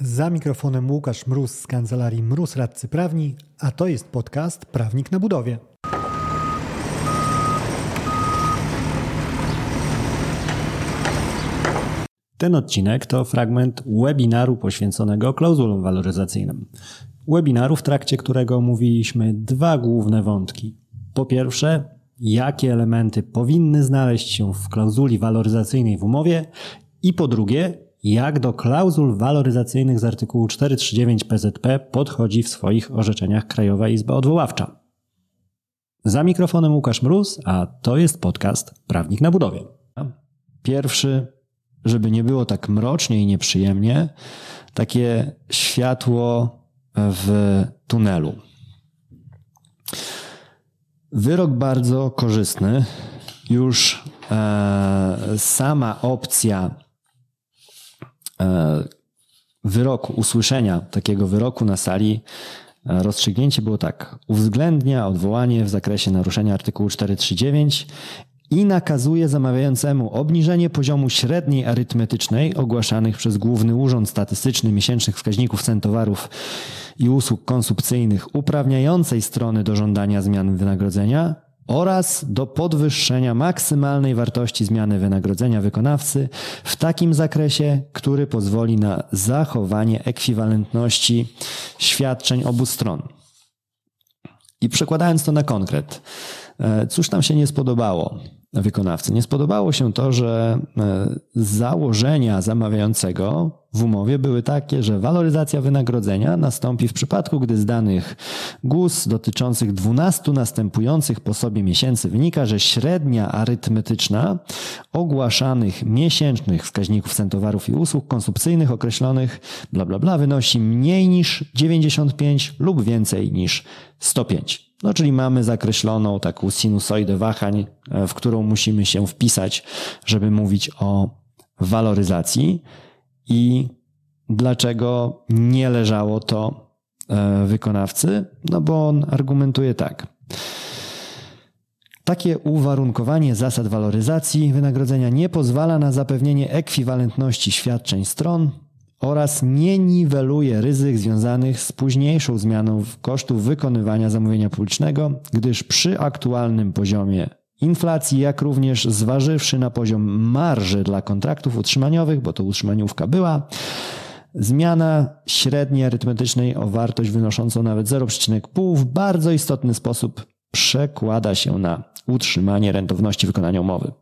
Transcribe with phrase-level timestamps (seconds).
[0.00, 5.20] Za mikrofonem Łukasz Mróz z kancelarii Mróz Radcy Prawni, a to jest podcast Prawnik na
[5.20, 5.58] budowie.
[12.38, 16.66] Ten odcinek to fragment webinaru poświęconego klauzulom waloryzacyjnym.
[17.28, 20.76] Webinaru, w trakcie którego omówiliśmy dwa główne wątki.
[21.14, 21.84] Po pierwsze,
[22.20, 26.46] jakie elementy powinny znaleźć się w klauzuli waloryzacyjnej w umowie
[27.02, 33.46] i po drugie, jak do klauzul waloryzacyjnych z artykułu 439 PZP podchodzi w swoich orzeczeniach
[33.46, 34.80] Krajowa Izba Odwoławcza.
[36.04, 39.60] Za mikrofonem Łukasz Mróz, a to jest podcast Prawnik na budowie.
[40.62, 41.26] Pierwszy,
[41.84, 44.08] żeby nie było tak mrocznie i nieprzyjemnie,
[44.74, 46.58] takie światło
[46.94, 48.32] w tunelu.
[51.12, 52.84] Wyrok bardzo korzystny.
[53.50, 56.85] Już e, sama opcja
[59.66, 62.20] wyroku, usłyszenia takiego wyroku na sali,
[62.86, 64.18] e, rozstrzygnięcie było tak.
[64.28, 67.86] Uwzględnia odwołanie w zakresie naruszenia artykułu 439
[68.50, 75.80] i nakazuje zamawiającemu obniżenie poziomu średniej arytmetycznej ogłaszanych przez Główny Urząd Statystyczny miesięcznych wskaźników cen
[75.80, 76.28] towarów
[76.98, 84.98] i usług konsumpcyjnych uprawniającej strony do żądania zmiany wynagrodzenia oraz do podwyższenia maksymalnej wartości zmiany
[84.98, 86.28] wynagrodzenia wykonawcy
[86.64, 91.34] w takim zakresie, który pozwoli na zachowanie ekwiwalentności
[91.78, 93.02] świadczeń obu stron.
[94.60, 96.02] I przekładając to na konkret,
[96.58, 98.18] e, cóż nam się nie spodobało
[98.62, 99.12] wykonawcy?
[99.12, 106.36] Nie spodobało się to, że e, założenia zamawiającego w umowie były takie, że waloryzacja wynagrodzenia
[106.36, 108.16] nastąpi w przypadku, gdy z danych
[108.64, 114.38] GUS dotyczących 12 następujących po sobie miesięcy wynika, że średnia arytmetyczna
[114.92, 119.40] ogłaszanych miesięcznych wskaźników cen towarów i usług konsumpcyjnych określonych
[119.72, 123.64] bla bla bla wynosi mniej niż 95 lub więcej niż
[123.98, 124.65] 105.
[124.82, 127.66] No, czyli mamy zakreśloną taką sinusoidę wahań,
[128.08, 129.64] w którą musimy się wpisać,
[130.06, 131.08] żeby mówić o
[131.60, 132.62] waloryzacji
[133.28, 133.68] i
[134.28, 136.70] dlaczego nie leżało to
[137.46, 138.24] wykonawcy?
[138.50, 140.06] No bo on argumentuje tak.
[142.04, 148.50] Takie uwarunkowanie zasad waloryzacji wynagrodzenia nie pozwala na zapewnienie ekwiwalentności świadczeń stron
[149.06, 156.72] oraz nie niweluje ryzyk związanych z późniejszą zmianą kosztów wykonywania zamówienia publicznego, gdyż przy aktualnym
[156.72, 157.28] poziomie
[157.60, 163.42] inflacji, jak również zważywszy na poziom marży dla kontraktów utrzymaniowych, bo to utrzymaniówka była,
[164.34, 171.84] zmiana średniej arytmetycznej o wartość wynoszącą nawet 0,5 w bardzo istotny sposób przekłada się na
[172.06, 173.92] utrzymanie rentowności wykonania umowy.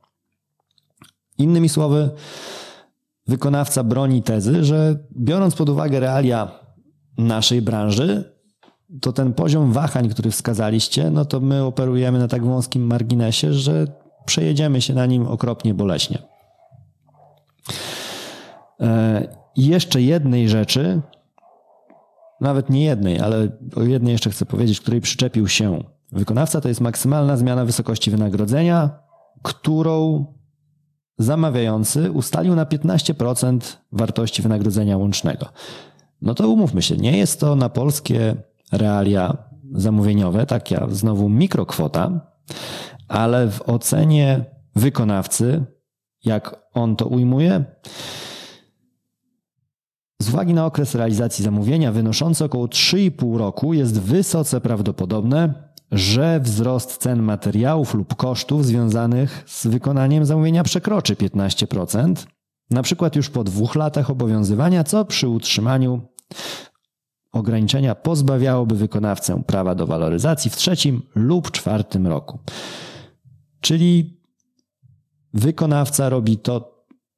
[1.38, 2.10] Innymi słowy,
[3.26, 6.60] wykonawca broni tezy, że biorąc pod uwagę realia
[7.18, 8.34] naszej branży,
[9.00, 13.86] to ten poziom wahań, który wskazaliście, no to my operujemy na tak wąskim marginesie, że
[14.26, 16.18] przejedziemy się na nim okropnie boleśnie.
[19.56, 21.00] I jeszcze jednej rzeczy,
[22.40, 26.80] nawet nie jednej, ale o jednej jeszcze chcę powiedzieć, której przyczepił się wykonawca, to jest
[26.80, 28.90] maksymalna zmiana wysokości wynagrodzenia,
[29.42, 30.24] którą
[31.18, 35.46] zamawiający ustalił na 15% wartości wynagrodzenia łącznego.
[36.22, 38.36] No to umówmy się, nie jest to na polskie
[38.72, 39.36] realia
[39.72, 42.20] zamówieniowe, taka znowu mikrokwota,
[43.08, 44.44] ale w ocenie
[44.76, 45.64] wykonawcy,
[46.24, 47.64] jak on to ujmuje,
[50.22, 55.54] z uwagi na okres realizacji zamówienia wynoszący około 3,5 roku jest wysoce prawdopodobne,
[55.94, 62.14] że wzrost cen materiałów lub kosztów związanych z wykonaniem zamówienia przekroczy 15%,
[62.70, 66.00] na przykład już po dwóch latach obowiązywania, co przy utrzymaniu
[67.32, 72.38] ograniczenia pozbawiałoby wykonawcę prawa do waloryzacji w trzecim lub czwartym roku.
[73.60, 74.20] Czyli
[75.34, 76.73] wykonawca robi to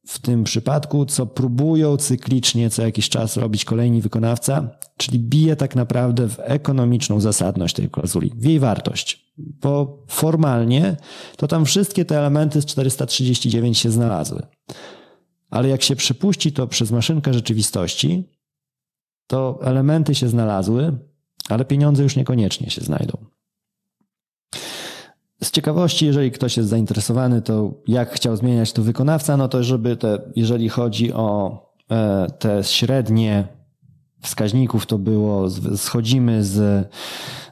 [0.06, 5.76] w tym przypadku, co próbują cyklicznie co jakiś czas robić kolejni wykonawca, czyli bije tak
[5.76, 9.32] naprawdę w ekonomiczną zasadność tej klauzuli, w jej wartość.
[9.38, 10.96] Bo formalnie
[11.36, 14.42] to tam wszystkie te elementy z 439 się znalazły.
[15.50, 18.30] Ale jak się przypuści to przez maszynkę rzeczywistości,
[19.26, 20.98] to elementy się znalazły,
[21.48, 23.26] ale pieniądze już niekoniecznie się znajdą.
[25.42, 29.96] Z ciekawości, jeżeli ktoś jest zainteresowany, to jak chciał zmieniać to wykonawca, no to żeby
[29.96, 31.58] te, jeżeli chodzi o
[31.90, 33.48] e, te średnie
[34.20, 36.58] wskaźników, to było, schodzimy z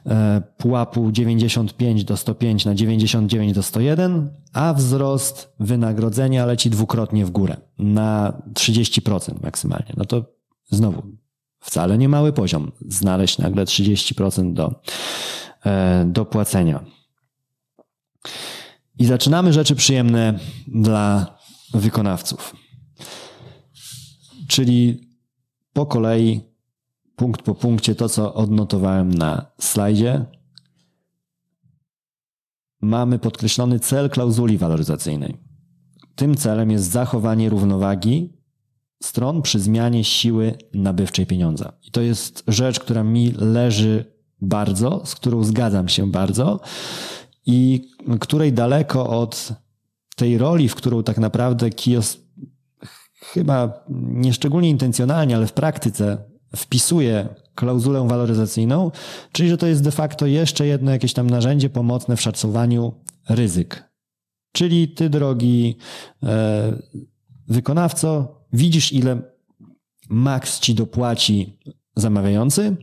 [0.05, 7.31] e, pułapu 95 do 105 na 99 do 101, a wzrost wynagrodzenia leci dwukrotnie w
[7.31, 9.93] górę, na 30% maksymalnie.
[9.97, 10.35] No to
[10.69, 11.03] Znowu,
[11.59, 12.71] wcale nie mały poziom.
[12.87, 14.81] Znaleźć nagle 30% do,
[15.65, 16.85] e, do płacenia.
[18.99, 21.37] I zaczynamy rzeczy przyjemne dla
[21.73, 22.55] wykonawców.
[24.47, 25.09] Czyli
[25.73, 26.41] po kolei,
[27.15, 30.25] punkt po punkcie, to co odnotowałem na slajdzie,
[32.81, 35.37] mamy podkreślony cel klauzuli waloryzacyjnej.
[36.15, 38.33] Tym celem jest zachowanie równowagi
[39.03, 41.73] stron przy zmianie siły nabywczej pieniądza.
[41.83, 46.59] I to jest rzecz, która mi leży bardzo, z którą zgadzam się bardzo
[47.45, 47.87] i
[48.19, 49.53] której daleko od
[50.15, 52.17] tej roli, w którą tak naprawdę Kios
[53.21, 56.17] chyba nieszczególnie intencjonalnie, ale w praktyce
[56.55, 58.91] wpisuje klauzulę waloryzacyjną,
[59.31, 62.93] czyli że to jest de facto jeszcze jedno jakieś tam narzędzie pomocne w szacowaniu
[63.29, 63.89] ryzyk.
[64.51, 65.77] Czyli ty, drogi
[66.23, 66.73] e,
[67.47, 69.21] wykonawco, widzisz, ile
[70.09, 71.57] maks ci dopłaci
[71.95, 72.75] zamawiający,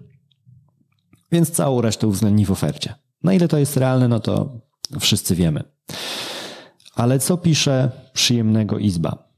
[1.33, 2.95] więc całą resztę uwzględni w ofercie.
[3.25, 4.61] Na ile to jest realne, no to
[5.01, 5.65] wszyscy wiemy.
[6.95, 9.33] Ale co pisze przyjemnego Izba?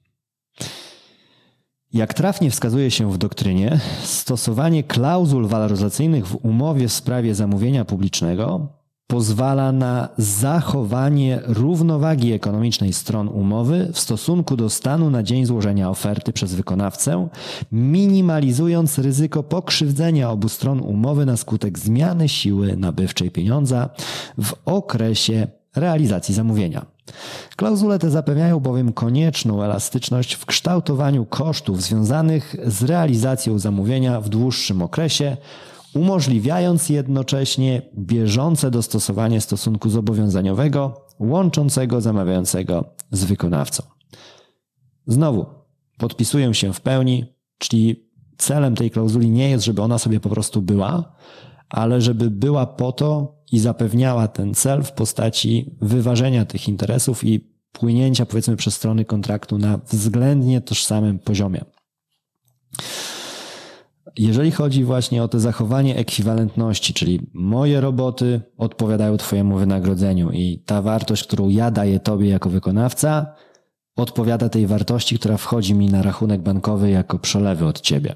[1.92, 8.68] Jak trafnie wskazuje się w doktrynie, stosowanie klauzul waloryzacyjnych w umowie w sprawie zamówienia publicznego
[9.14, 16.32] pozwala na zachowanie równowagi ekonomicznej stron umowy w stosunku do stanu na dzień złożenia oferty
[16.32, 17.28] przez wykonawcę,
[17.72, 23.90] minimalizując ryzyko pokrzywdzenia obu stron umowy na skutek zmiany siły nabywczej pieniądza
[24.38, 25.46] w okresie
[25.76, 26.86] realizacji zamówienia.
[27.56, 34.82] Klauzule te zapewniają bowiem konieczną elastyczność w kształtowaniu kosztów związanych z realizacją zamówienia w dłuższym
[34.82, 35.36] okresie,
[35.94, 43.82] umożliwiając jednocześnie bieżące dostosowanie stosunku zobowiązaniowego łączącego zamawiającego z wykonawcą.
[45.06, 45.46] Znowu,
[45.98, 47.24] podpisuję się w pełni,
[47.58, 48.08] czyli
[48.38, 51.14] celem tej klauzuli nie jest, żeby ona sobie po prostu była,
[51.68, 57.54] ale żeby była po to i zapewniała ten cel w postaci wyważenia tych interesów i
[57.72, 61.64] płynięcia, powiedzmy, przez strony kontraktu na względnie tożsamym poziomie.
[64.18, 70.82] Jeżeli chodzi właśnie o to zachowanie ekwiwalentności, czyli moje roboty odpowiadają Twojemu wynagrodzeniu i ta
[70.82, 73.34] wartość, którą ja daję Tobie jako wykonawca,
[73.96, 78.14] odpowiada tej wartości, która wchodzi mi na rachunek bankowy jako przelewy od Ciebie.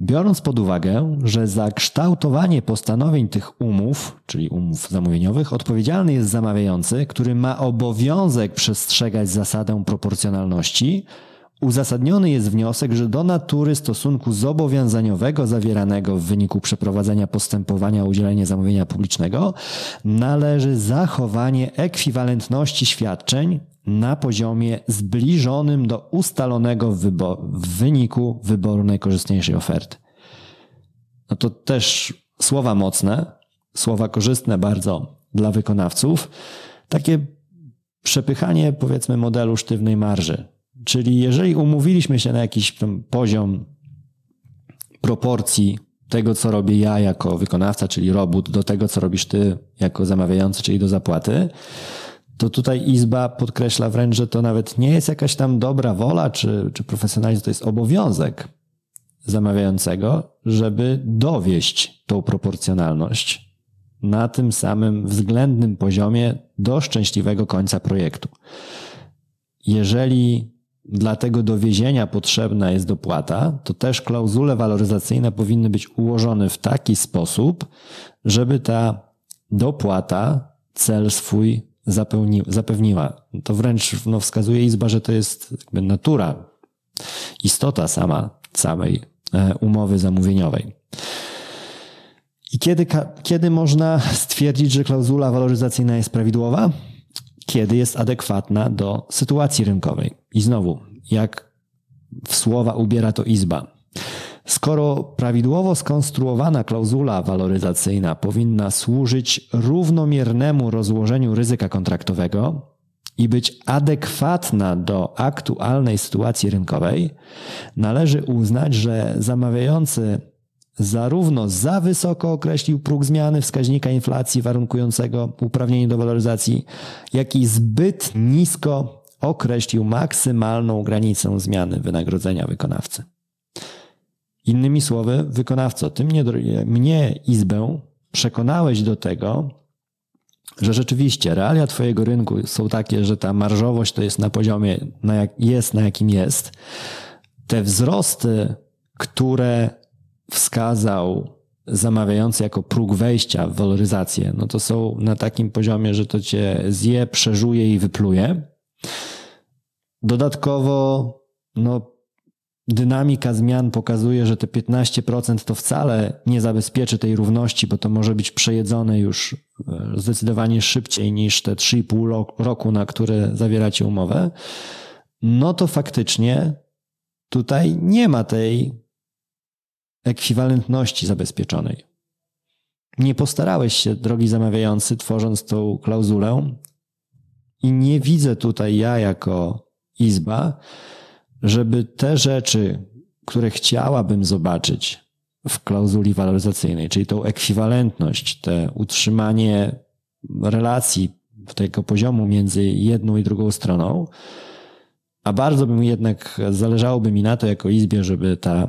[0.00, 7.06] Biorąc pod uwagę, że za kształtowanie postanowień tych umów, czyli umów zamówieniowych, odpowiedzialny jest zamawiający,
[7.06, 11.04] który ma obowiązek przestrzegać zasadę proporcjonalności,
[11.60, 18.46] uzasadniony jest wniosek, że do natury stosunku zobowiązaniowego zawieranego w wyniku przeprowadzenia postępowania o udzielenie
[18.46, 19.54] zamówienia publicznego
[20.04, 27.10] należy zachowanie ekwiwalentności świadczeń na poziomie zbliżonym do ustalonego w,
[27.42, 29.96] w wyniku wyboru najkorzystniejszej oferty.
[31.30, 33.32] No to też słowa mocne,
[33.76, 36.30] słowa korzystne bardzo dla wykonawców.
[36.88, 37.18] Takie
[38.02, 40.53] przepychanie, powiedzmy, modelu sztywnej marży.
[40.84, 42.78] Czyli jeżeli umówiliśmy się na jakiś
[43.10, 43.64] poziom
[45.00, 45.78] proporcji
[46.08, 50.62] tego, co robię ja jako wykonawca, czyli robot, do tego, co robisz ty jako zamawiający,
[50.62, 51.48] czyli do zapłaty,
[52.36, 56.70] to tutaj Izba podkreśla wręcz, że to nawet nie jest jakaś tam dobra wola czy,
[56.74, 58.48] czy profesjonalizm, to jest obowiązek
[59.26, 63.54] zamawiającego, żeby dowieść tą proporcjonalność
[64.02, 68.28] na tym samym względnym poziomie do szczęśliwego końca projektu.
[69.66, 70.53] Jeżeli
[70.84, 76.96] dla tego dowiezienia potrzebna jest dopłata, to też klauzule waloryzacyjne powinny być ułożone w taki
[76.96, 77.66] sposób,
[78.24, 79.00] żeby ta
[79.50, 83.12] dopłata cel swój zapełni, zapewniła.
[83.44, 86.34] To wręcz no, wskazuje Izba, że to jest natura,
[87.44, 89.00] istota sama samej
[89.34, 90.72] e, umowy zamówieniowej.
[92.52, 92.86] I kiedy,
[93.22, 96.70] kiedy można stwierdzić, że klauzula waloryzacyjna jest prawidłowa?
[97.46, 100.10] Kiedy jest adekwatna do sytuacji rynkowej.
[100.34, 100.78] I znowu,
[101.10, 101.54] jak
[102.28, 103.74] w słowa ubiera to Izba.
[104.46, 112.74] Skoro prawidłowo skonstruowana klauzula waloryzacyjna powinna służyć równomiernemu rozłożeniu ryzyka kontraktowego
[113.18, 117.10] i być adekwatna do aktualnej sytuacji rynkowej,
[117.76, 120.20] należy uznać, że zamawiający
[120.78, 126.64] zarówno za wysoko określił próg zmiany wskaźnika inflacji warunkującego uprawnienie do waloryzacji,
[127.12, 133.02] jak i zbyt nisko określił maksymalną granicę zmiany wynagrodzenia wykonawcy.
[134.46, 136.24] Innymi słowy, wykonawco, ty mnie,
[136.66, 137.80] mnie Izbę
[138.12, 139.50] przekonałeś do tego,
[140.60, 145.14] że rzeczywiście realia Twojego rynku są takie, że ta marżowość to jest na poziomie, na
[145.14, 146.52] jak, jest na jakim jest.
[147.46, 148.54] Te wzrosty
[148.98, 149.70] które
[150.30, 151.34] wskazał
[151.66, 156.64] zamawiający jako próg wejścia w waloryzację, no to są na takim poziomie, że to cię
[156.68, 158.42] zje, przeżuje i wypluje.
[160.02, 161.08] Dodatkowo,
[161.56, 161.94] no,
[162.68, 168.14] dynamika zmian pokazuje, że te 15% to wcale nie zabezpieczy tej równości, bo to może
[168.14, 169.36] być przejedzone już
[169.68, 174.30] e, zdecydowanie szybciej niż te 3,5 roku, na które zawieracie umowę.
[175.22, 176.52] No to faktycznie
[177.28, 178.83] tutaj nie ma tej
[180.04, 181.84] ekwiwalentności zabezpieczonej.
[182.98, 186.54] Nie postarałeś się, drogi zamawiający, tworząc tą klauzulę,
[187.62, 189.66] i nie widzę tutaj ja jako
[189.98, 190.58] izba,
[191.42, 192.84] żeby te rzeczy,
[193.24, 195.00] które chciałabym zobaczyć
[195.48, 199.72] w klauzuli waloryzacyjnej, czyli tą ekwiwalentność, te utrzymanie
[200.42, 201.10] relacji
[201.54, 204.06] tego poziomu między jedną i drugą stroną,
[205.24, 208.68] a bardzo bym jednak zależałoby mi na to jako izbie, żeby ta